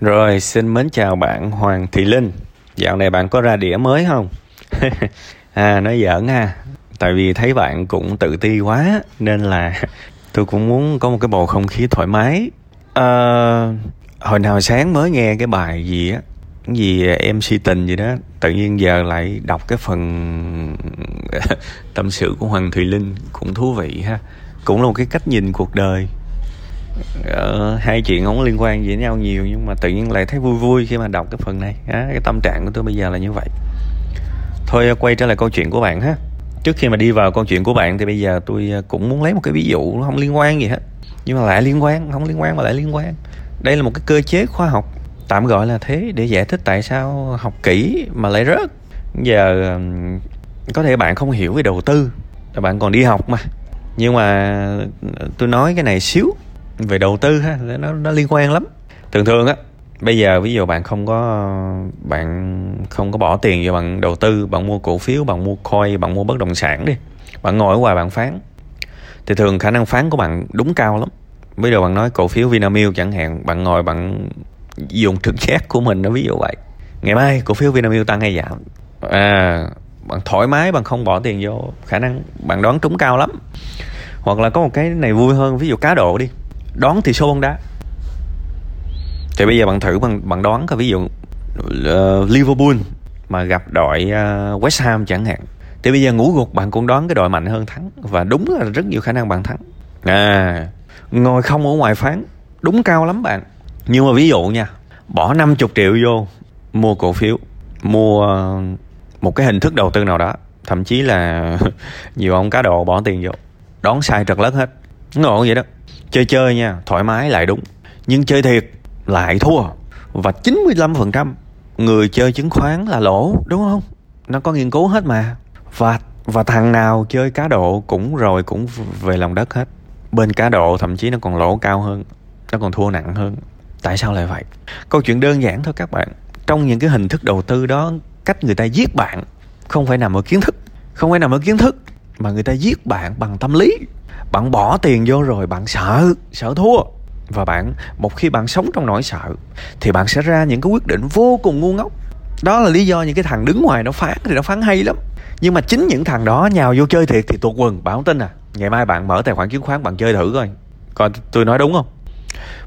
Rồi, 0.00 0.40
xin 0.40 0.74
mến 0.74 0.90
chào 0.90 1.16
bạn 1.16 1.50
Hoàng 1.50 1.86
Thị 1.92 2.04
Linh. 2.04 2.32
Dạo 2.76 2.96
này 2.96 3.10
bạn 3.10 3.28
có 3.28 3.40
ra 3.40 3.56
đĩa 3.56 3.76
mới 3.76 4.04
không? 4.08 4.28
à, 5.54 5.80
nói 5.80 6.02
giỡn 6.04 6.28
ha. 6.28 6.54
Tại 6.98 7.12
vì 7.14 7.32
thấy 7.32 7.54
bạn 7.54 7.86
cũng 7.86 8.16
tự 8.16 8.36
ti 8.36 8.60
quá 8.60 9.02
nên 9.18 9.40
là 9.40 9.82
tôi 10.32 10.44
cũng 10.44 10.68
muốn 10.68 10.98
có 10.98 11.10
một 11.10 11.18
cái 11.20 11.28
bầu 11.28 11.46
không 11.46 11.66
khí 11.66 11.86
thoải 11.90 12.06
mái. 12.06 12.50
À, 12.94 13.04
hồi 14.20 14.38
nào 14.38 14.60
sáng 14.60 14.92
mới 14.92 15.10
nghe 15.10 15.36
cái 15.38 15.46
bài 15.46 15.86
gì 15.86 16.10
á, 16.10 16.20
cái 16.66 16.76
gì 16.76 17.06
em 17.06 17.40
si 17.40 17.58
tình 17.58 17.86
gì 17.86 17.96
đó, 17.96 18.14
tự 18.40 18.50
nhiên 18.50 18.80
giờ 18.80 19.02
lại 19.02 19.40
đọc 19.44 19.68
cái 19.68 19.78
phần 19.78 20.76
tâm 21.94 22.10
sự 22.10 22.34
của 22.38 22.46
Hoàng 22.46 22.70
Thùy 22.70 22.84
Linh 22.84 23.14
cũng 23.32 23.54
thú 23.54 23.74
vị 23.74 24.02
ha. 24.06 24.18
Cũng 24.64 24.80
là 24.80 24.86
một 24.86 24.94
cái 24.94 25.06
cách 25.10 25.28
nhìn 25.28 25.52
cuộc 25.52 25.74
đời 25.74 26.08
uh, 27.20 27.80
hai 27.80 28.02
chuyện 28.02 28.24
không 28.24 28.42
liên 28.42 28.60
quan 28.60 28.82
gì 28.82 28.88
với 28.88 28.96
nhau 28.96 29.16
nhiều 29.16 29.46
nhưng 29.46 29.66
mà 29.66 29.74
tự 29.80 29.88
nhiên 29.88 30.12
lại 30.12 30.26
thấy 30.26 30.40
vui 30.40 30.56
vui 30.56 30.86
khi 30.86 30.98
mà 30.98 31.08
đọc 31.08 31.26
cái 31.30 31.38
phần 31.42 31.60
này. 31.60 31.74
À, 31.88 32.06
cái 32.10 32.20
tâm 32.24 32.40
trạng 32.42 32.64
của 32.64 32.70
tôi 32.74 32.84
bây 32.84 32.94
giờ 32.94 33.10
là 33.10 33.18
như 33.18 33.32
vậy. 33.32 33.48
Thôi 34.66 34.88
ờ, 34.88 34.94
quay 34.94 35.14
trở 35.14 35.26
lại 35.26 35.36
câu 35.36 35.50
chuyện 35.50 35.70
của 35.70 35.80
bạn 35.80 36.00
ha. 36.00 36.16
Trước 36.62 36.76
khi 36.76 36.88
mà 36.88 36.96
đi 36.96 37.10
vào 37.10 37.32
câu 37.32 37.44
chuyện 37.44 37.64
của 37.64 37.74
bạn 37.74 37.98
thì 37.98 38.04
bây 38.04 38.18
giờ 38.18 38.40
tôi 38.46 38.70
ờ, 38.70 38.82
cũng 38.88 39.08
muốn 39.08 39.22
lấy 39.22 39.34
một 39.34 39.40
cái 39.42 39.52
ví 39.52 39.64
dụ 39.64 39.98
nó 39.98 40.02
không 40.02 40.16
liên 40.16 40.36
quan 40.36 40.60
gì 40.60 40.66
hết. 40.66 40.80
Nhưng 41.24 41.38
mà 41.38 41.46
lại 41.46 41.62
liên 41.62 41.82
quan 41.82 42.12
không 42.12 42.24
liên 42.24 42.40
quan 42.40 42.56
mà 42.56 42.62
lại 42.62 42.74
liên 42.74 42.94
quan. 42.94 43.14
Đây 43.60 43.76
là 43.76 43.82
một 43.82 43.90
cái 43.94 44.02
cơ 44.06 44.20
chế 44.20 44.46
khoa 44.46 44.68
học 44.68 44.92
tạm 45.28 45.46
gọi 45.46 45.66
là 45.66 45.78
thế 45.78 46.12
để 46.14 46.24
giải 46.24 46.44
thích 46.44 46.60
tại 46.64 46.82
sao 46.82 47.36
học 47.40 47.54
kỹ 47.62 48.06
mà 48.14 48.28
lại 48.28 48.44
rớt. 48.44 48.70
Giờ 49.22 49.78
có 50.74 50.82
thể 50.82 50.96
bạn 50.96 51.14
không 51.14 51.30
hiểu 51.30 51.52
về 51.52 51.62
đầu 51.62 51.80
tư 51.80 52.10
bạn 52.60 52.78
còn 52.78 52.92
đi 52.92 53.02
học 53.02 53.28
mà. 53.28 53.38
Nhưng 53.96 54.14
mà 54.14 54.78
tôi 55.38 55.48
nói 55.48 55.74
cái 55.74 55.84
này 55.84 56.00
xíu 56.00 56.34
về 56.78 56.98
đầu 56.98 57.16
tư 57.16 57.40
ha, 57.40 57.58
nó 57.78 57.92
nó 57.92 58.10
liên 58.10 58.26
quan 58.30 58.52
lắm. 58.52 58.66
Thường 59.12 59.24
thường 59.24 59.46
á, 59.46 59.56
bây 60.00 60.18
giờ 60.18 60.40
ví 60.40 60.54
dụ 60.54 60.66
bạn 60.66 60.82
không 60.82 61.06
có, 61.06 61.50
bạn 62.08 62.86
không 62.90 63.12
có 63.12 63.18
bỏ 63.18 63.36
tiền 63.36 63.64
vào 63.64 63.74
bạn 63.74 64.00
đầu 64.00 64.16
tư, 64.16 64.46
bạn 64.46 64.66
mua 64.66 64.78
cổ 64.78 64.98
phiếu, 64.98 65.24
bạn 65.24 65.44
mua 65.44 65.54
coin, 65.54 66.00
bạn 66.00 66.14
mua 66.14 66.24
bất 66.24 66.38
động 66.38 66.54
sản 66.54 66.84
đi, 66.84 66.96
bạn 67.42 67.58
ngồi 67.58 67.74
ở 67.74 67.78
ngoài 67.78 67.94
bạn 67.94 68.10
phán, 68.10 68.40
thì 69.26 69.34
thường 69.34 69.58
khả 69.58 69.70
năng 69.70 69.86
phán 69.86 70.10
của 70.10 70.16
bạn 70.16 70.46
đúng 70.52 70.74
cao 70.74 70.98
lắm. 70.98 71.08
Bây 71.56 71.70
giờ 71.70 71.80
bạn 71.80 71.94
nói 71.94 72.10
cổ 72.10 72.28
phiếu 72.28 72.48
Vinamilk 72.48 72.94
chẳng 72.94 73.12
hạn, 73.12 73.46
bạn 73.46 73.62
ngồi 73.62 73.82
bạn 73.82 74.28
dùng 74.76 75.16
trực 75.16 75.34
giác 75.40 75.68
của 75.68 75.80
mình 75.80 76.02
nó 76.02 76.10
ví 76.10 76.22
dụ 76.22 76.36
vậy. 76.38 76.56
Ngày 77.02 77.14
mai 77.14 77.42
cổ 77.44 77.54
phiếu 77.54 77.72
Vinamilk 77.72 78.06
tăng 78.06 78.20
hay 78.20 78.36
giảm? 78.36 78.58
À 79.10 79.66
bạn 80.02 80.20
thoải 80.24 80.46
mái, 80.46 80.72
bạn 80.72 80.84
không 80.84 81.04
bỏ 81.04 81.18
tiền 81.18 81.40
vô, 81.44 81.72
khả 81.86 81.98
năng 81.98 82.22
bạn 82.46 82.62
đoán 82.62 82.78
trúng 82.78 82.98
cao 82.98 83.16
lắm. 83.16 83.30
Hoặc 84.20 84.38
là 84.38 84.50
có 84.50 84.60
một 84.60 84.70
cái 84.74 84.88
này 84.88 85.12
vui 85.12 85.34
hơn, 85.34 85.58
ví 85.58 85.68
dụ 85.68 85.76
cá 85.76 85.94
độ 85.94 86.18
đi 86.18 86.28
đoán 86.76 87.02
thì 87.02 87.12
số 87.12 87.26
bóng 87.26 87.40
đá. 87.40 87.58
Thì 89.38 89.46
bây 89.46 89.58
giờ 89.58 89.66
bạn 89.66 89.80
thử 89.80 89.98
bằng 89.98 90.28
bạn 90.28 90.42
đoán 90.42 90.66
cái 90.66 90.76
ví 90.76 90.88
dụ 90.88 90.98
uh, 90.98 92.30
Liverpool 92.30 92.76
mà 93.28 93.42
gặp 93.42 93.62
đội 93.70 94.04
uh, 94.04 94.62
West 94.64 94.84
Ham 94.84 95.06
chẳng 95.06 95.24
hạn. 95.24 95.40
Thì 95.82 95.90
bây 95.90 96.02
giờ 96.02 96.12
ngủ 96.12 96.32
gục 96.32 96.54
bạn 96.54 96.70
cũng 96.70 96.86
đoán 96.86 97.08
cái 97.08 97.14
đội 97.14 97.28
mạnh 97.28 97.46
hơn 97.46 97.66
thắng. 97.66 97.90
Và 97.96 98.24
đúng 98.24 98.44
là 98.58 98.64
rất 98.64 98.86
nhiều 98.86 99.00
khả 99.00 99.12
năng 99.12 99.28
bạn 99.28 99.42
thắng. 99.42 99.56
À 100.04 100.68
ngồi 101.10 101.42
không 101.42 101.66
ở 101.66 101.72
ngoài 101.72 101.94
phán 101.94 102.24
đúng 102.62 102.82
cao 102.82 103.04
lắm 103.04 103.22
bạn. 103.22 103.42
Nhưng 103.86 104.06
mà 104.06 104.12
ví 104.12 104.28
dụ 104.28 104.42
nha 104.42 104.70
bỏ 105.08 105.34
50 105.34 105.68
triệu 105.74 105.96
vô 106.04 106.26
mua 106.72 106.94
cổ 106.94 107.12
phiếu 107.12 107.38
mua 107.82 108.26
ờ, 108.26 108.60
một 109.20 109.34
cái 109.34 109.46
hình 109.46 109.60
thức 109.60 109.74
đầu 109.74 109.90
tư 109.90 110.04
nào 110.04 110.18
đó. 110.18 110.34
Thậm 110.66 110.84
chí 110.84 111.02
là 111.02 111.58
nhiều 112.16 112.34
ông 112.34 112.50
cá 112.50 112.62
độ 112.62 112.84
bỏ 112.84 113.00
tiền 113.04 113.22
vô. 113.24 113.30
Đón 113.82 114.02
sai 114.02 114.24
trật 114.24 114.38
lất 114.38 114.54
hết. 114.54 114.70
Ngộ 115.14 115.40
vậy 115.40 115.54
đó 115.54 115.62
chơi 116.10 116.24
chơi 116.24 116.54
nha, 116.54 116.78
thoải 116.86 117.04
mái 117.04 117.30
lại 117.30 117.46
đúng. 117.46 117.60
Nhưng 118.06 118.24
chơi 118.24 118.42
thiệt, 118.42 118.70
lại 119.06 119.38
thua. 119.38 119.62
Và 120.12 120.32
95% 120.44 121.34
người 121.78 122.08
chơi 122.08 122.32
chứng 122.32 122.50
khoán 122.50 122.84
là 122.84 123.00
lỗ, 123.00 123.34
đúng 123.46 123.62
không? 123.70 123.82
Nó 124.28 124.40
có 124.40 124.52
nghiên 124.52 124.70
cứu 124.70 124.88
hết 124.88 125.04
mà. 125.04 125.36
Và 125.76 126.00
và 126.24 126.42
thằng 126.42 126.72
nào 126.72 127.06
chơi 127.08 127.30
cá 127.30 127.48
độ 127.48 127.84
cũng 127.86 128.16
rồi 128.16 128.42
cũng 128.42 128.66
về 129.00 129.16
lòng 129.16 129.34
đất 129.34 129.54
hết. 129.54 129.68
Bên 130.12 130.32
cá 130.32 130.48
độ 130.48 130.76
thậm 130.78 130.96
chí 130.96 131.10
nó 131.10 131.18
còn 131.20 131.36
lỗ 131.36 131.56
cao 131.56 131.80
hơn, 131.80 132.04
nó 132.52 132.58
còn 132.58 132.72
thua 132.72 132.90
nặng 132.90 133.14
hơn. 133.14 133.36
Tại 133.82 133.96
sao 133.96 134.12
lại 134.12 134.26
vậy? 134.26 134.44
Câu 134.88 135.02
chuyện 135.02 135.20
đơn 135.20 135.42
giản 135.42 135.62
thôi 135.62 135.74
các 135.76 135.90
bạn. 135.90 136.08
Trong 136.46 136.66
những 136.66 136.78
cái 136.78 136.90
hình 136.90 137.08
thức 137.08 137.24
đầu 137.24 137.42
tư 137.42 137.66
đó, 137.66 137.92
cách 138.24 138.44
người 138.44 138.54
ta 138.54 138.64
giết 138.64 138.94
bạn 138.94 139.24
không 139.68 139.86
phải 139.86 139.98
nằm 139.98 140.16
ở 140.16 140.22
kiến 140.22 140.40
thức. 140.40 140.56
Không 140.94 141.10
phải 141.10 141.18
nằm 141.18 141.30
ở 141.30 141.38
kiến 141.38 141.58
thức, 141.58 141.76
mà 142.18 142.30
người 142.30 142.42
ta 142.42 142.52
giết 142.52 142.86
bạn 142.86 143.14
bằng 143.18 143.38
tâm 143.38 143.54
lý 143.54 143.78
bạn 144.32 144.50
bỏ 144.50 144.76
tiền 144.76 145.04
vô 145.06 145.22
rồi 145.22 145.46
bạn 145.46 145.66
sợ 145.66 146.14
sợ 146.32 146.54
thua. 146.56 146.76
Và 147.28 147.44
bạn, 147.44 147.72
một 147.98 148.16
khi 148.16 148.30
bạn 148.30 148.46
sống 148.46 148.70
trong 148.74 148.86
nỗi 148.86 149.02
sợ, 149.02 149.20
thì 149.80 149.92
bạn 149.92 150.08
sẽ 150.08 150.22
ra 150.22 150.44
những 150.44 150.60
cái 150.60 150.70
quyết 150.70 150.86
định 150.86 151.08
vô 151.12 151.40
cùng 151.42 151.60
ngu 151.60 151.72
ngốc. 151.72 151.92
Đó 152.42 152.60
là 152.60 152.70
lý 152.70 152.86
do 152.86 153.02
những 153.02 153.14
cái 153.14 153.22
thằng 153.22 153.44
đứng 153.44 153.62
ngoài 153.62 153.82
nó 153.82 153.92
phán 153.92 154.18
thì 154.24 154.34
nó 154.34 154.42
phán 154.42 154.62
hay 154.62 154.84
lắm. 154.84 154.96
Nhưng 155.40 155.54
mà 155.54 155.60
chính 155.60 155.86
những 155.86 156.04
thằng 156.04 156.24
đó 156.24 156.48
nhào 156.52 156.74
vô 156.76 156.86
chơi 156.86 157.06
thiệt 157.06 157.24
thì 157.28 157.36
tuột 157.36 157.54
quần, 157.56 157.84
bạn 157.84 157.94
không 157.94 158.04
tin 158.04 158.18
à? 158.18 158.28
Ngày 158.54 158.70
mai 158.70 158.84
bạn 158.84 159.08
mở 159.08 159.22
tài 159.24 159.34
khoản 159.34 159.48
chứng 159.48 159.62
khoán, 159.62 159.82
bạn 159.82 159.96
chơi 159.96 160.12
thử 160.12 160.30
coi. 160.34 160.50
Coi 160.94 161.10
tôi 161.32 161.44
nói 161.44 161.58
đúng 161.58 161.72
không? 161.72 161.86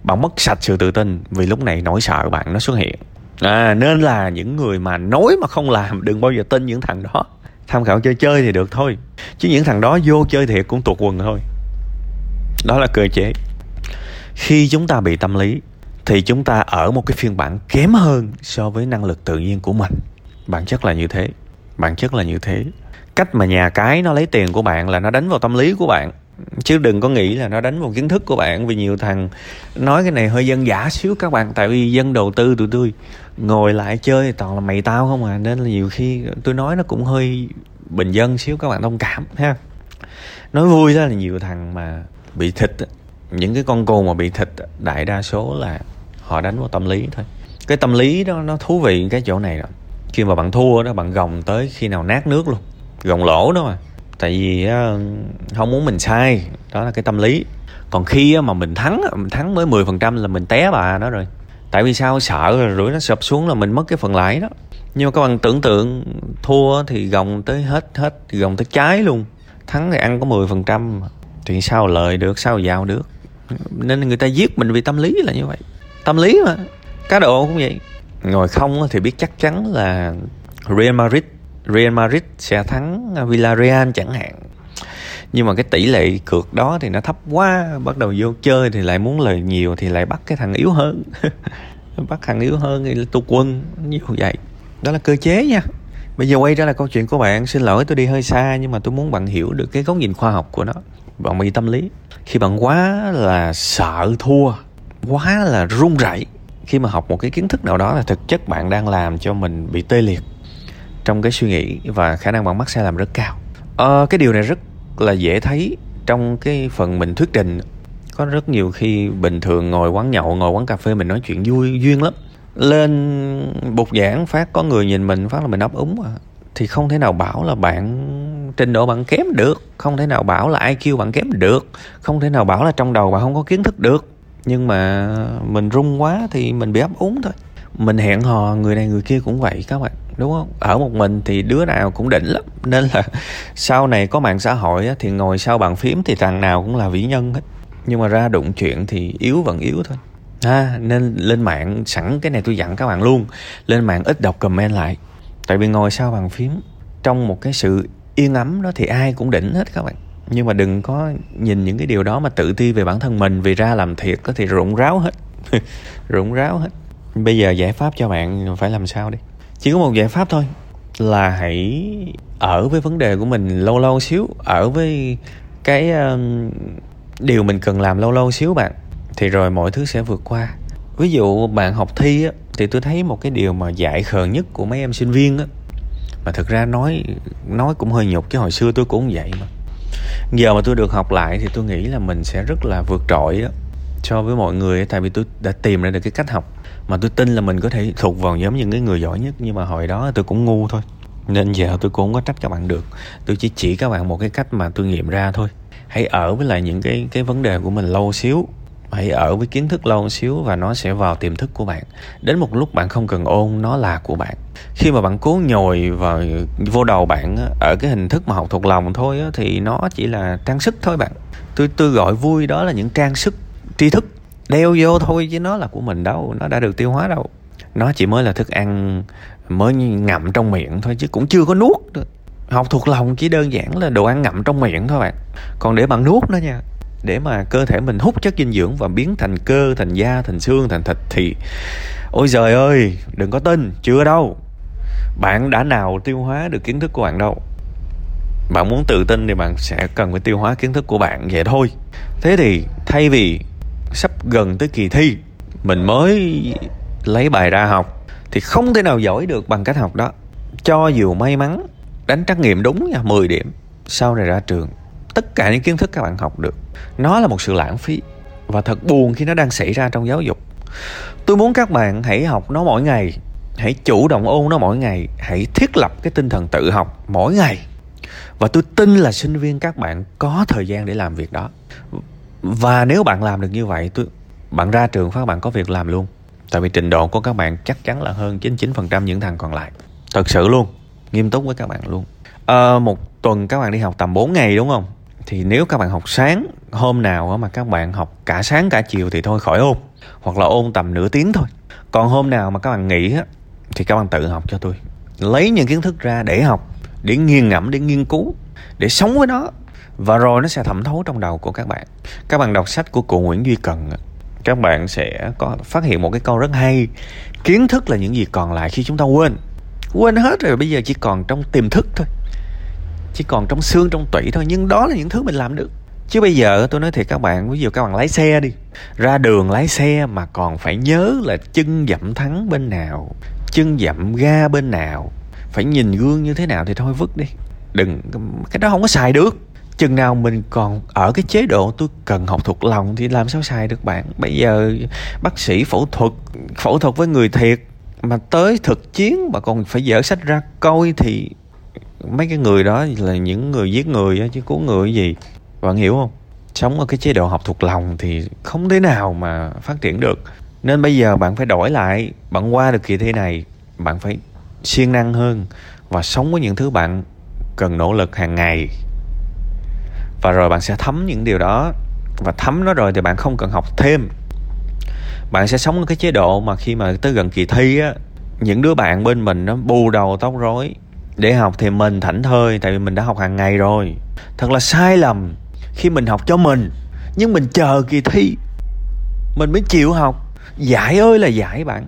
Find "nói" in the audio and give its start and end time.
4.98-5.38, 29.76-30.04, 36.54-36.76, 40.54-40.68, 121.08-121.20, 186.66-187.04, 187.48-187.74, 326.82-326.92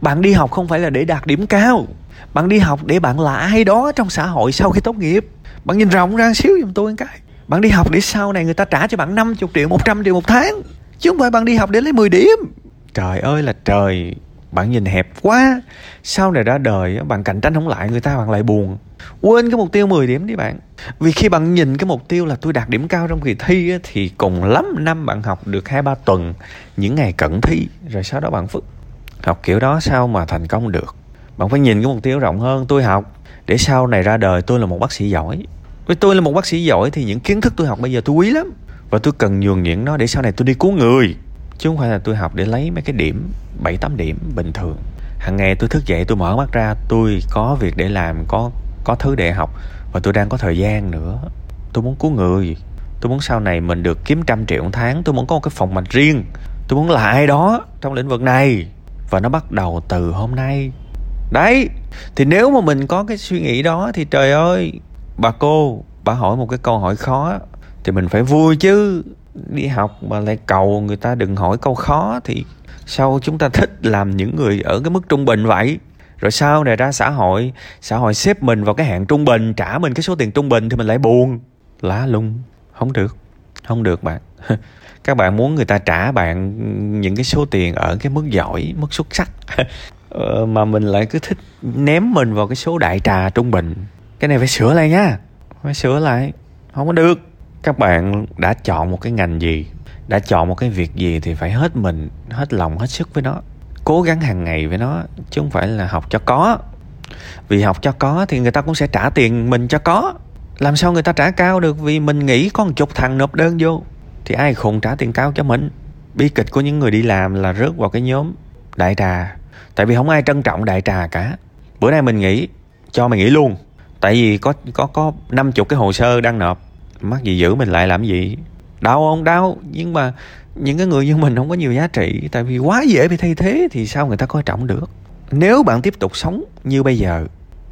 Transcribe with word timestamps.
Bạn 0.00 0.22
đi 0.22 0.32
học 0.32 0.50
không 0.50 0.68
phải 0.68 0.78
là 0.78 0.90
để 0.90 1.04
đạt 1.04 1.26
điểm 1.26 1.46
cao. 1.46 1.86
Bạn 2.34 2.48
đi 2.48 2.58
học 2.58 2.80
để 2.84 3.00
bạn 3.00 3.20
là 3.20 3.36
ai 3.36 3.64
đó 3.64 3.92
trong 3.96 4.10
xã 4.10 4.26
hội 4.26 4.52
sau 4.52 4.70
khi 4.70 4.80
tốt 4.80 4.96
nghiệp. 4.96 5.26
Bạn 5.64 5.78
nhìn 5.78 5.88
rộng 5.88 6.16
ra 6.16 6.34
xíu 6.34 6.52
giùm 6.60 6.72
tôi 6.72 6.94
cái. 6.96 7.20
Bạn 7.48 7.60
đi 7.60 7.68
học 7.68 7.90
để 7.90 8.00
sau 8.00 8.32
này 8.32 8.44
người 8.44 8.54
ta 8.54 8.64
trả 8.64 8.86
cho 8.86 8.96
bạn 8.96 9.14
50 9.14 9.48
triệu 9.54 9.68
100 9.68 10.04
triệu 10.04 10.14
một 10.14 10.26
tháng, 10.26 10.62
chứ 10.98 11.10
không 11.10 11.18
phải 11.18 11.30
bạn 11.30 11.44
đi 11.44 11.56
học 11.56 11.70
để 11.70 11.80
lấy 11.80 11.92
10 11.92 12.08
điểm. 12.08 12.38
Trời 12.94 13.20
ơi 13.20 13.42
là 13.42 13.52
trời 13.64 14.14
bạn 14.52 14.70
nhìn 14.70 14.84
hẹp 14.84 15.08
quá. 15.22 15.62
Sau 16.02 16.32
này 16.32 16.42
ra 16.42 16.58
đời, 16.58 16.98
bạn 17.08 17.24
cạnh 17.24 17.40
tranh 17.40 17.54
không 17.54 17.68
lại, 17.68 17.90
người 17.90 18.00
ta 18.00 18.16
bạn 18.16 18.30
lại 18.30 18.42
buồn. 18.42 18.78
Quên 19.20 19.50
cái 19.50 19.56
mục 19.56 19.72
tiêu 19.72 19.86
10 19.86 20.06
điểm 20.06 20.26
đi 20.26 20.36
bạn. 20.36 20.58
Vì 21.00 21.12
khi 21.12 21.28
bạn 21.28 21.54
nhìn 21.54 21.76
cái 21.76 21.86
mục 21.86 22.08
tiêu 22.08 22.26
là 22.26 22.36
tôi 22.36 22.52
đạt 22.52 22.68
điểm 22.68 22.88
cao 22.88 23.08
trong 23.08 23.20
kỳ 23.20 23.34
thi 23.34 23.72
thì 23.82 24.08
cùng 24.08 24.44
lắm 24.44 24.64
năm 24.78 25.06
bạn 25.06 25.22
học 25.22 25.46
được 25.46 25.68
hai 25.68 25.82
ba 25.82 25.94
tuần, 25.94 26.34
những 26.76 26.94
ngày 26.94 27.12
cận 27.12 27.40
thi, 27.40 27.68
rồi 27.88 28.04
sau 28.04 28.20
đó 28.20 28.30
bạn 28.30 28.46
phức. 28.46 28.64
Học 29.22 29.40
kiểu 29.42 29.60
đó 29.60 29.80
sao 29.80 30.08
mà 30.08 30.24
thành 30.24 30.46
công 30.46 30.72
được? 30.72 30.96
Bạn 31.36 31.48
phải 31.48 31.60
nhìn 31.60 31.82
cái 31.82 31.94
mục 31.94 32.02
tiêu 32.02 32.18
rộng 32.18 32.40
hơn 32.40 32.66
tôi 32.68 32.82
học. 32.82 33.16
Để 33.46 33.58
sau 33.58 33.86
này 33.86 34.02
ra 34.02 34.16
đời, 34.16 34.42
tôi 34.42 34.58
là 34.58 34.66
một 34.66 34.78
bác 34.78 34.92
sĩ 34.92 35.10
giỏi. 35.10 35.42
Với 35.86 35.96
tôi 35.96 36.14
là 36.14 36.20
một 36.20 36.32
bác 36.32 36.46
sĩ 36.46 36.64
giỏi 36.64 36.90
thì 36.90 37.04
những 37.04 37.20
kiến 37.20 37.40
thức 37.40 37.52
tôi 37.56 37.66
học 37.66 37.78
bây 37.80 37.92
giờ 37.92 38.00
tôi 38.04 38.16
quý 38.16 38.30
lắm. 38.30 38.52
Và 38.90 38.98
tôi 38.98 39.12
cần 39.18 39.40
nhường 39.40 39.62
nhịn 39.62 39.84
nó 39.84 39.96
để 39.96 40.06
sau 40.06 40.22
này 40.22 40.32
tôi 40.32 40.46
đi 40.46 40.54
cứu 40.54 40.72
người 40.72 41.16
chứ 41.60 41.68
không 41.68 41.78
phải 41.78 41.88
là 41.88 41.98
tôi 41.98 42.16
học 42.16 42.34
để 42.34 42.44
lấy 42.44 42.70
mấy 42.70 42.82
cái 42.82 42.92
điểm, 42.92 43.32
bảy, 43.62 43.76
tám 43.76 43.96
điểm 43.96 44.18
bình 44.34 44.52
thường. 44.52 44.76
Hàng 45.18 45.36
ngày 45.36 45.54
tôi 45.54 45.68
thức 45.68 45.86
dậy, 45.86 46.04
tôi 46.04 46.16
mở 46.16 46.36
mắt 46.36 46.52
ra, 46.52 46.74
tôi 46.88 47.22
có 47.30 47.56
việc 47.60 47.76
để 47.76 47.88
làm, 47.88 48.24
có 48.28 48.50
có 48.84 48.94
thứ 48.94 49.14
để 49.14 49.32
học 49.32 49.50
và 49.92 50.00
tôi 50.00 50.12
đang 50.12 50.28
có 50.28 50.36
thời 50.36 50.58
gian 50.58 50.90
nữa. 50.90 51.18
Tôi 51.72 51.84
muốn 51.84 51.96
cứu 52.00 52.10
người. 52.10 52.56
Tôi 53.00 53.10
muốn 53.10 53.20
sau 53.20 53.40
này 53.40 53.60
mình 53.60 53.82
được 53.82 53.98
kiếm 54.04 54.22
trăm 54.26 54.46
triệu 54.46 54.62
một 54.62 54.70
tháng, 54.72 55.02
tôi 55.02 55.14
muốn 55.14 55.26
có 55.26 55.34
một 55.34 55.40
cái 55.40 55.50
phòng 55.54 55.74
mạch 55.74 55.90
riêng. 55.90 56.24
Tôi 56.68 56.78
muốn 56.78 56.90
là 56.90 57.04
ai 57.04 57.26
đó 57.26 57.64
trong 57.80 57.92
lĩnh 57.92 58.08
vực 58.08 58.22
này. 58.22 58.66
Và 59.10 59.20
nó 59.20 59.28
bắt 59.28 59.52
đầu 59.52 59.82
từ 59.88 60.10
hôm 60.10 60.34
nay. 60.34 60.70
Đấy, 61.32 61.68
thì 62.16 62.24
nếu 62.24 62.50
mà 62.50 62.60
mình 62.60 62.86
có 62.86 63.04
cái 63.04 63.18
suy 63.18 63.40
nghĩ 63.40 63.62
đó 63.62 63.90
thì 63.94 64.04
trời 64.04 64.32
ơi, 64.32 64.72
bà 65.18 65.30
cô, 65.30 65.84
bà 66.04 66.12
hỏi 66.12 66.36
một 66.36 66.46
cái 66.50 66.58
câu 66.62 66.78
hỏi 66.78 66.96
khó, 66.96 67.38
thì 67.84 67.92
mình 67.92 68.08
phải 68.08 68.22
vui 68.22 68.56
chứ 68.56 69.02
đi 69.34 69.66
học 69.66 70.02
mà 70.02 70.20
lại 70.20 70.38
cầu 70.46 70.80
người 70.80 70.96
ta 70.96 71.14
đừng 71.14 71.36
hỏi 71.36 71.56
câu 71.58 71.74
khó 71.74 72.20
thì 72.24 72.44
sao 72.86 73.18
chúng 73.22 73.38
ta 73.38 73.48
thích 73.48 73.70
làm 73.82 74.16
những 74.16 74.36
người 74.36 74.60
ở 74.60 74.80
cái 74.84 74.90
mức 74.90 75.08
trung 75.08 75.24
bình 75.24 75.46
vậy? 75.46 75.78
Rồi 76.18 76.30
sau 76.30 76.64
này 76.64 76.76
ra 76.76 76.92
xã 76.92 77.10
hội 77.10 77.52
xã 77.80 77.96
hội 77.96 78.14
xếp 78.14 78.42
mình 78.42 78.64
vào 78.64 78.74
cái 78.74 78.86
hạng 78.86 79.06
trung 79.06 79.24
bình 79.24 79.54
trả 79.54 79.78
mình 79.78 79.94
cái 79.94 80.02
số 80.02 80.14
tiền 80.14 80.32
trung 80.32 80.48
bình 80.48 80.68
thì 80.68 80.76
mình 80.76 80.86
lại 80.86 80.98
buồn. 80.98 81.40
Lá 81.80 82.06
lung 82.06 82.38
không 82.72 82.92
được. 82.92 83.16
Không 83.66 83.82
được 83.82 84.02
bạn. 84.02 84.20
Các 85.04 85.16
bạn 85.16 85.36
muốn 85.36 85.54
người 85.54 85.64
ta 85.64 85.78
trả 85.78 86.12
bạn 86.12 87.00
những 87.00 87.16
cái 87.16 87.24
số 87.24 87.44
tiền 87.44 87.74
ở 87.74 87.96
cái 88.00 88.12
mức 88.12 88.30
giỏi 88.30 88.74
mức 88.76 88.92
xuất 88.92 89.06
sắc. 89.10 89.30
Ờ, 90.10 90.46
mà 90.46 90.64
mình 90.64 90.82
lại 90.82 91.06
cứ 91.06 91.18
thích 91.18 91.38
ném 91.62 92.14
mình 92.14 92.34
vào 92.34 92.46
cái 92.46 92.56
số 92.56 92.78
đại 92.78 93.00
trà 93.00 93.30
trung 93.30 93.50
bình. 93.50 93.74
Cái 94.18 94.28
này 94.28 94.38
phải 94.38 94.46
sửa 94.46 94.74
lại 94.74 94.88
nha. 94.88 95.18
Phải 95.62 95.74
sửa 95.74 95.98
lại. 95.98 96.32
Không 96.74 96.86
có 96.86 96.92
được 96.92 97.29
các 97.62 97.78
bạn 97.78 98.26
đã 98.36 98.54
chọn 98.54 98.90
một 98.90 99.00
cái 99.00 99.12
ngành 99.12 99.40
gì? 99.40 99.66
Đã 100.08 100.18
chọn 100.18 100.48
một 100.48 100.54
cái 100.54 100.70
việc 100.70 100.94
gì 100.94 101.20
thì 101.20 101.34
phải 101.34 101.50
hết 101.50 101.76
mình, 101.76 102.08
hết 102.30 102.52
lòng, 102.52 102.78
hết 102.78 102.86
sức 102.86 103.14
với 103.14 103.22
nó. 103.22 103.40
Cố 103.84 104.02
gắng 104.02 104.20
hàng 104.20 104.44
ngày 104.44 104.66
với 104.66 104.78
nó, 104.78 105.02
chứ 105.30 105.40
không 105.40 105.50
phải 105.50 105.68
là 105.68 105.86
học 105.86 106.10
cho 106.10 106.18
có. 106.18 106.58
Vì 107.48 107.62
học 107.62 107.82
cho 107.82 107.92
có 107.92 108.26
thì 108.28 108.40
người 108.40 108.50
ta 108.50 108.60
cũng 108.60 108.74
sẽ 108.74 108.86
trả 108.86 109.10
tiền 109.10 109.50
mình 109.50 109.68
cho 109.68 109.78
có. 109.78 110.14
Làm 110.58 110.76
sao 110.76 110.92
người 110.92 111.02
ta 111.02 111.12
trả 111.12 111.30
cao 111.30 111.60
được? 111.60 111.80
Vì 111.80 112.00
mình 112.00 112.26
nghĩ 112.26 112.48
có 112.48 112.64
một 112.64 112.72
chục 112.76 112.94
thằng 112.94 113.18
nộp 113.18 113.34
đơn 113.34 113.56
vô, 113.60 113.82
thì 114.24 114.34
ai 114.34 114.54
khùng 114.54 114.80
trả 114.80 114.94
tiền 114.94 115.12
cao 115.12 115.32
cho 115.34 115.42
mình? 115.42 115.70
Bi 116.14 116.28
kịch 116.28 116.50
của 116.50 116.60
những 116.60 116.78
người 116.78 116.90
đi 116.90 117.02
làm 117.02 117.34
là 117.34 117.52
rớt 117.52 117.76
vào 117.76 117.90
cái 117.90 118.02
nhóm 118.02 118.32
đại 118.76 118.94
trà. 118.94 119.36
Tại 119.74 119.86
vì 119.86 119.94
không 119.94 120.08
ai 120.08 120.22
trân 120.22 120.42
trọng 120.42 120.64
đại 120.64 120.80
trà 120.80 121.06
cả. 121.06 121.36
Bữa 121.80 121.90
nay 121.90 122.02
mình 122.02 122.18
nghĩ 122.18 122.48
cho 122.90 123.08
mày 123.08 123.18
nghĩ 123.18 123.30
luôn. 123.30 123.56
Tại 124.00 124.12
vì 124.12 124.38
có 124.38 124.52
có 124.72 124.86
có 124.86 125.12
năm 125.30 125.52
chục 125.52 125.68
cái 125.68 125.76
hồ 125.76 125.92
sơ 125.92 126.20
đang 126.20 126.38
nộp 126.38 126.69
mắc 127.02 127.22
gì 127.22 127.38
giữ 127.38 127.54
mình 127.54 127.68
lại 127.68 127.88
làm 127.88 128.04
gì? 128.04 128.36
Đau 128.80 128.98
không? 128.98 129.24
Đau. 129.24 129.56
Nhưng 129.70 129.92
mà 129.92 130.12
những 130.54 130.78
cái 130.78 130.86
người 130.86 131.06
như 131.06 131.16
mình 131.16 131.36
không 131.36 131.48
có 131.48 131.54
nhiều 131.54 131.72
giá 131.72 131.86
trị. 131.86 132.28
Tại 132.32 132.42
vì 132.42 132.58
quá 132.58 132.82
dễ 132.82 133.08
bị 133.08 133.16
thay 133.16 133.34
thế 133.34 133.68
thì 133.70 133.86
sao 133.86 134.06
người 134.06 134.16
ta 134.16 134.26
coi 134.26 134.42
trọng 134.42 134.66
được? 134.66 134.90
Nếu 135.30 135.62
bạn 135.62 135.82
tiếp 135.82 135.94
tục 135.98 136.16
sống 136.16 136.44
như 136.64 136.82
bây 136.82 136.98
giờ, 136.98 137.26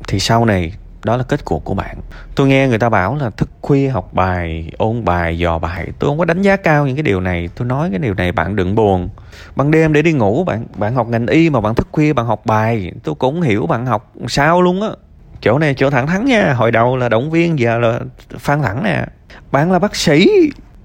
thì 0.08 0.18
sau 0.18 0.44
này 0.44 0.72
đó 1.04 1.16
là 1.16 1.22
kết 1.22 1.44
cuộc 1.44 1.64
của 1.64 1.74
bạn. 1.74 1.96
Tôi 2.34 2.48
nghe 2.48 2.68
người 2.68 2.78
ta 2.78 2.88
bảo 2.88 3.16
là 3.16 3.30
thức 3.30 3.48
khuya, 3.60 3.88
học 3.88 4.14
bài, 4.14 4.70
ôn 4.78 5.04
bài, 5.04 5.38
dò 5.38 5.58
bài. 5.58 5.88
Tôi 5.98 6.10
không 6.10 6.18
có 6.18 6.24
đánh 6.24 6.42
giá 6.42 6.56
cao 6.56 6.86
những 6.86 6.96
cái 6.96 7.02
điều 7.02 7.20
này. 7.20 7.48
Tôi 7.54 7.68
nói 7.68 7.88
cái 7.90 7.98
điều 7.98 8.14
này 8.14 8.32
bạn 8.32 8.56
đừng 8.56 8.74
buồn. 8.74 9.08
Ban 9.56 9.70
đêm 9.70 9.92
để 9.92 10.02
đi 10.02 10.12
ngủ, 10.12 10.44
bạn 10.44 10.64
bạn 10.76 10.94
học 10.94 11.08
ngành 11.08 11.26
y 11.26 11.50
mà 11.50 11.60
bạn 11.60 11.74
thức 11.74 11.88
khuya 11.92 12.12
bạn 12.12 12.26
học 12.26 12.46
bài, 12.46 12.92
tôi 13.02 13.14
cũng 13.14 13.42
hiểu 13.42 13.66
bạn 13.66 13.86
học 13.86 14.12
sao 14.28 14.62
luôn 14.62 14.82
á. 14.82 14.88
Chỗ 15.40 15.58
này 15.58 15.74
chỗ 15.74 15.90
thẳng 15.90 16.06
thắn 16.06 16.24
nha. 16.24 16.52
Hồi 16.52 16.70
đầu 16.70 16.96
là 16.96 17.08
động 17.08 17.30
viên, 17.30 17.58
giờ 17.58 17.78
là 17.78 18.00
phan 18.38 18.62
thẳng 18.62 18.82
nè 18.82 19.06
bạn 19.52 19.72
là 19.72 19.78
bác 19.78 19.96
sĩ, 19.96 20.28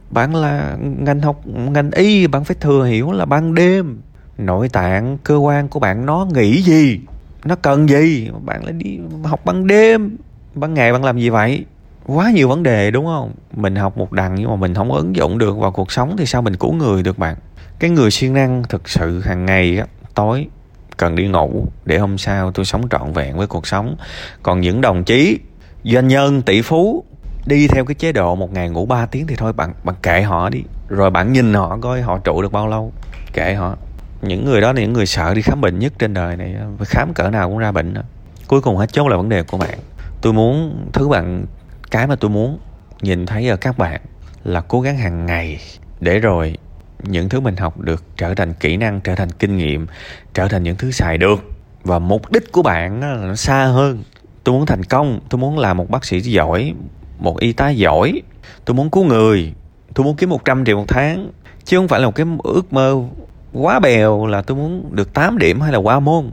bạn 0.10 0.36
là 0.36 0.78
ngành 0.80 1.20
học, 1.20 1.48
ngành 1.48 1.92
y, 1.92 2.28
bạn 2.28 2.44
phải 2.44 2.56
thừa 2.60 2.84
hiểu 2.84 3.12
là 3.12 3.26
ban 3.26 3.54
đêm. 3.54 4.02
Nội 4.38 4.70
tạng, 4.70 5.18
cơ 5.24 5.36
quan 5.36 5.68
của 5.68 5.80
bạn 5.80 6.06
nó 6.06 6.28
nghĩ 6.34 6.62
gì? 6.62 7.00
Nó 7.46 7.56
cần 7.56 7.90
gì? 7.90 8.30
Bạn 8.46 8.64
lại 8.64 8.74
đi 8.74 9.00
học 9.24 9.46
ban 9.46 9.68
đêm. 9.68 10.18
Ban 10.56 10.74
ngày 10.74 10.94
bạn 10.94 11.04
làm 11.04 11.20
gì 11.20 11.30
vậy? 11.30 11.66
Quá 12.06 12.32
nhiều 12.32 12.50
vấn 12.50 12.64
đề, 12.64 12.92
đúng 12.92 13.06
không? 13.06 13.32
Mình 13.56 13.76
học 13.76 13.98
một 13.98 14.12
đằng 14.12 14.36
nhưng 14.36 14.50
mà 14.50 14.56
mình 14.56 14.74
không 14.74 14.92
ứng 14.92 15.16
dụng 15.16 15.38
được 15.38 15.58
vào 15.58 15.72
cuộc 15.72 15.92
sống 15.92 16.16
thì 16.18 16.26
sao 16.26 16.42
mình 16.42 16.56
cứu 16.56 16.74
người 16.74 17.04
được 17.04 17.18
bạn? 17.18 17.36
Cái 17.80 17.90
người 17.90 18.12
siêng 18.12 18.34
năng 18.34 18.64
thực 18.70 18.90
sự 18.90 19.22
hàng 19.22 19.46
ngày 19.46 19.78
á, 19.78 19.86
tối, 20.16 20.48
cần 20.98 21.16
đi 21.16 21.28
ngủ 21.28 21.66
để 21.86 21.98
hôm 21.98 22.18
sau 22.18 22.52
tôi 22.52 22.66
sống 22.66 22.90
trọn 22.90 23.14
vẹn 23.14 23.38
với 23.38 23.48
cuộc 23.48 23.68
sống. 23.68 23.96
Còn 24.44 24.62
những 24.62 24.82
đồng 24.82 25.04
chí, 25.04 25.40
doanh 25.84 26.08
nhân, 26.08 26.42
tỷ 26.42 26.62
phú 26.62 27.04
đi 27.46 27.68
theo 27.68 27.86
cái 27.86 27.96
chế 27.96 28.12
độ 28.12 28.36
một 28.36 28.54
ngày 28.54 28.70
ngủ 28.70 28.86
3 28.86 29.06
tiếng 29.06 29.28
thì 29.28 29.36
thôi, 29.36 29.54
bạn 29.54 29.74
bạn 29.84 29.96
kệ 30.02 30.22
họ 30.22 30.50
đi. 30.50 30.64
Rồi 30.88 31.10
bạn 31.10 31.34
nhìn 31.34 31.54
họ 31.54 31.78
coi 31.82 32.02
họ 32.02 32.18
trụ 32.18 32.42
được 32.42 32.52
bao 32.52 32.68
lâu, 32.68 32.94
kệ 33.34 33.54
họ. 33.54 33.78
Những 34.22 34.46
người 34.46 34.62
đó 34.62 34.74
là 34.74 34.82
những 34.82 34.94
người 34.94 35.06
sợ 35.06 35.34
đi 35.34 35.42
khám 35.42 35.62
bệnh 35.62 35.80
nhất 35.80 35.94
trên 36.00 36.14
đời 36.14 36.38
này 36.38 36.56
khám 36.86 37.14
cỡ 37.14 37.30
nào 37.30 37.50
cũng 37.50 37.58
ra 37.58 37.72
bệnh 37.72 37.94
cuối 38.48 38.62
cùng 38.62 38.78
hết 38.78 38.94
chốt 38.94 39.08
là 39.08 39.18
vấn 39.18 39.30
đề 39.30 39.44
của 39.44 39.58
bạn. 39.58 39.80
Tôi 40.22 40.34
muốn, 40.34 40.86
thứ 40.94 41.08
bạn, 41.08 41.46
cái 41.92 42.08
mà 42.08 42.16
tôi 42.16 42.30
muốn 42.30 42.60
nhìn 43.02 43.26
thấy 43.26 43.50
ở 43.50 43.58
các 43.58 43.78
bạn 43.78 44.02
là 44.44 44.62
cố 44.62 44.82
gắng 44.82 44.98
hàng 44.98 45.26
ngày 45.26 45.60
để 46.00 46.20
rồi 46.20 46.58
những 47.04 47.30
thứ 47.30 47.40
mình 47.40 47.56
học 47.56 47.80
được 47.80 48.04
trở 48.18 48.34
thành 48.34 48.54
kỹ 48.54 48.78
năng, 48.78 49.02
trở 49.02 49.16
thành 49.16 49.30
kinh 49.32 49.58
nghiệm, 49.58 49.88
trở 50.34 50.48
thành 50.48 50.64
những 50.64 50.76
thứ 50.76 50.92
xài 50.92 51.18
được. 51.18 51.44
Và 51.84 52.00
mục 52.00 52.32
đích 52.32 52.52
của 52.52 52.62
bạn 52.62 53.02
là 53.02 53.28
nó 53.28 53.36
xa 53.36 53.66
hơn. 53.66 54.04
Tôi 54.44 54.56
muốn 54.56 54.66
thành 54.66 54.84
công, 54.84 55.20
tôi 55.30 55.40
muốn 55.40 55.60
là 55.60 55.74
một 55.74 55.90
bác 55.90 56.06
sĩ 56.06 56.20
giỏi 56.20 56.74
một 57.20 57.40
y 57.40 57.54
tá 57.54 57.70
giỏi. 57.70 58.22
Tôi 58.66 58.76
muốn 58.76 58.90
cứu 58.90 59.04
người. 59.04 59.54
Tôi 59.94 60.06
muốn 60.06 60.16
kiếm 60.16 60.30
100 60.30 60.66
triệu 60.66 60.78
một 60.78 60.86
tháng. 60.88 61.32
Chứ 61.66 61.78
không 61.78 61.88
phải 61.88 62.00
là 62.00 62.06
một 62.06 62.16
cái 62.16 62.26
ước 62.44 62.74
mơ 62.74 62.96
quá 63.54 63.80
bèo 63.80 64.26
là 64.26 64.42
tôi 64.42 64.58
muốn 64.58 64.96
được 64.96 65.14
8 65.14 65.38
điểm 65.38 65.62
hay 65.62 65.72
là 65.72 65.78
qua 65.78 66.00
môn. 66.00 66.32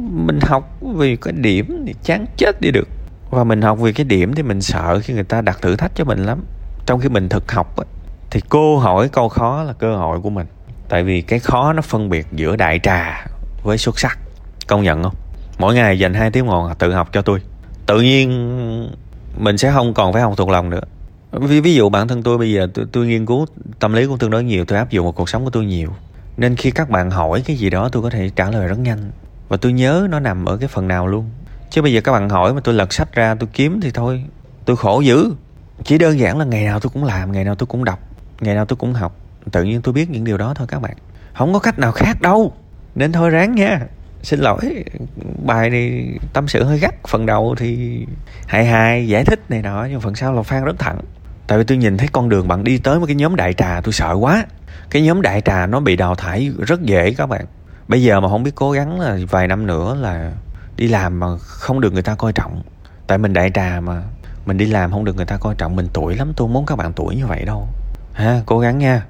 Mình 0.00 0.38
học 0.42 0.78
vì 0.94 1.16
cái 1.16 1.32
điểm 1.32 1.84
thì 1.86 1.94
chán 2.02 2.26
chết 2.36 2.60
đi 2.60 2.70
được. 2.70 2.88
Và 3.30 3.44
mình 3.44 3.62
học 3.62 3.78
vì 3.78 3.92
cái 3.92 4.04
điểm 4.04 4.34
thì 4.34 4.42
mình 4.42 4.60
sợ 4.60 5.00
khi 5.04 5.14
người 5.14 5.24
ta 5.24 5.40
đặt 5.40 5.62
thử 5.62 5.76
thách 5.76 5.92
cho 5.94 6.04
mình 6.04 6.24
lắm. 6.26 6.44
Trong 6.86 7.00
khi 7.00 7.08
mình 7.08 7.28
thực 7.28 7.52
học 7.52 7.76
thì 8.30 8.40
cô 8.48 8.78
hỏi 8.78 9.08
câu 9.08 9.28
khó 9.28 9.62
là 9.62 9.72
cơ 9.72 9.96
hội 9.96 10.20
của 10.20 10.30
mình. 10.30 10.46
Tại 10.88 11.02
vì 11.02 11.22
cái 11.22 11.38
khó 11.38 11.72
nó 11.72 11.82
phân 11.82 12.10
biệt 12.10 12.26
giữa 12.32 12.56
đại 12.56 12.80
trà 12.82 13.26
với 13.62 13.78
xuất 13.78 13.98
sắc. 13.98 14.18
Công 14.68 14.82
nhận 14.82 15.02
không? 15.02 15.14
Mỗi 15.58 15.74
ngày 15.74 15.98
dành 15.98 16.14
hai 16.14 16.30
tiếng 16.30 16.46
ngồi 16.46 16.74
tự 16.78 16.92
học 16.92 17.08
cho 17.12 17.22
tôi. 17.22 17.40
Tự 17.86 18.00
nhiên 18.00 18.90
mình 19.36 19.58
sẽ 19.58 19.72
không 19.72 19.94
còn 19.94 20.12
phải 20.12 20.22
học 20.22 20.34
thuộc 20.36 20.48
lòng 20.48 20.70
nữa. 20.70 20.80
Ví, 21.32 21.60
ví 21.60 21.74
dụ 21.74 21.88
bản 21.88 22.08
thân 22.08 22.22
tôi 22.22 22.38
bây 22.38 22.52
giờ 22.52 22.68
tôi, 22.74 22.86
tôi 22.92 23.06
nghiên 23.06 23.26
cứu 23.26 23.46
tâm 23.78 23.92
lý 23.92 24.06
cũng 24.06 24.18
tương 24.18 24.30
đối 24.30 24.44
nhiều 24.44 24.64
tôi 24.64 24.78
áp 24.78 24.90
dụng 24.90 25.04
vào 25.04 25.12
cuộc 25.12 25.28
sống 25.28 25.44
của 25.44 25.50
tôi 25.50 25.64
nhiều. 25.64 25.90
Nên 26.36 26.56
khi 26.56 26.70
các 26.70 26.90
bạn 26.90 27.10
hỏi 27.10 27.42
cái 27.46 27.56
gì 27.56 27.70
đó 27.70 27.88
tôi 27.88 28.02
có 28.02 28.10
thể 28.10 28.30
trả 28.36 28.50
lời 28.50 28.68
rất 28.68 28.78
nhanh. 28.78 29.10
Và 29.48 29.56
tôi 29.56 29.72
nhớ 29.72 30.06
nó 30.10 30.20
nằm 30.20 30.44
ở 30.44 30.56
cái 30.56 30.68
phần 30.68 30.88
nào 30.88 31.06
luôn. 31.06 31.30
Chứ 31.70 31.82
bây 31.82 31.92
giờ 31.92 32.00
các 32.00 32.12
bạn 32.12 32.28
hỏi 32.28 32.54
mà 32.54 32.60
tôi 32.60 32.74
lật 32.74 32.92
sách 32.92 33.12
ra 33.12 33.34
tôi 33.34 33.48
kiếm 33.52 33.80
thì 33.80 33.90
thôi. 33.90 34.24
Tôi 34.64 34.76
khổ 34.76 35.00
dữ. 35.00 35.32
Chỉ 35.84 35.98
đơn 35.98 36.18
giản 36.18 36.38
là 36.38 36.44
ngày 36.44 36.64
nào 36.64 36.80
tôi 36.80 36.90
cũng 36.94 37.04
làm 37.04 37.32
ngày 37.32 37.44
nào 37.44 37.54
tôi 37.54 37.66
cũng 37.66 37.84
đọc 37.84 37.98
ngày 38.42 38.54
nào 38.54 38.64
tôi 38.64 38.76
cũng 38.76 38.94
học. 38.94 39.16
Tự 39.52 39.64
nhiên 39.64 39.82
tôi 39.82 39.94
biết 39.94 40.10
những 40.10 40.24
điều 40.24 40.38
đó 40.38 40.54
thôi 40.54 40.66
các 40.70 40.82
bạn. 40.82 40.96
Không 41.34 41.52
có 41.52 41.58
cách 41.58 41.78
nào 41.78 41.92
khác 41.92 42.20
đâu. 42.20 42.52
Nên 42.94 43.12
thôi 43.12 43.30
ráng 43.30 43.54
nha 43.54 43.80
xin 44.22 44.40
lỗi, 44.40 44.84
bài 45.44 45.70
này 45.70 46.08
tâm 46.32 46.48
sự 46.48 46.64
hơi 46.64 46.78
gắt. 46.78 46.94
Phần 47.08 47.26
đầu 47.26 47.54
thì 47.58 48.06
hài 48.46 48.66
hài, 48.66 49.08
giải 49.08 49.24
thích 49.24 49.40
này 49.48 49.62
nọ, 49.62 49.86
nhưng 49.90 50.00
phần 50.00 50.14
sau 50.14 50.32
là 50.32 50.42
phan 50.42 50.64
rất 50.64 50.78
thẳng. 50.78 50.98
Tại 51.46 51.58
vì 51.58 51.64
tôi 51.64 51.78
nhìn 51.78 51.96
thấy 51.96 52.08
con 52.12 52.28
đường 52.28 52.48
bạn 52.48 52.64
đi 52.64 52.78
tới 52.78 52.98
một 52.98 53.06
cái 53.06 53.14
nhóm 53.14 53.36
đại 53.36 53.54
trà, 53.54 53.80
tôi 53.80 53.92
sợ 53.92 54.12
quá. 54.20 54.46
Cái 54.90 55.02
nhóm 55.02 55.22
đại 55.22 55.40
trà 55.40 55.66
nó 55.66 55.80
bị 55.80 55.96
đào 55.96 56.14
thải 56.14 56.50
rất 56.58 56.82
dễ 56.82 57.14
các 57.14 57.26
bạn. 57.26 57.44
Bây 57.88 58.02
giờ 58.02 58.20
mà 58.20 58.28
không 58.28 58.42
biết 58.42 58.54
cố 58.54 58.70
gắng 58.70 59.00
là 59.00 59.18
vài 59.30 59.48
năm 59.48 59.66
nữa 59.66 59.96
là 60.00 60.32
đi 60.76 60.88
làm 60.88 61.20
mà 61.20 61.26
không 61.38 61.80
được 61.80 61.92
người 61.92 62.02
ta 62.02 62.14
coi 62.14 62.32
trọng. 62.32 62.62
Tại 63.06 63.18
mình 63.18 63.32
đại 63.32 63.50
trà 63.54 63.80
mà, 63.80 64.02
mình 64.46 64.58
đi 64.58 64.66
làm 64.66 64.90
không 64.90 65.04
được 65.04 65.16
người 65.16 65.26
ta 65.26 65.36
coi 65.36 65.54
trọng. 65.54 65.76
Mình 65.76 65.88
tuổi 65.92 66.16
lắm, 66.16 66.32
tôi 66.36 66.48
muốn 66.48 66.66
các 66.66 66.76
bạn 66.76 66.92
tuổi 66.92 67.16
như 67.16 67.26
vậy 67.26 67.44
đâu. 67.44 67.68
Ha, 68.12 68.40
cố 68.46 68.58
gắng 68.58 68.78
nha. 68.78 69.02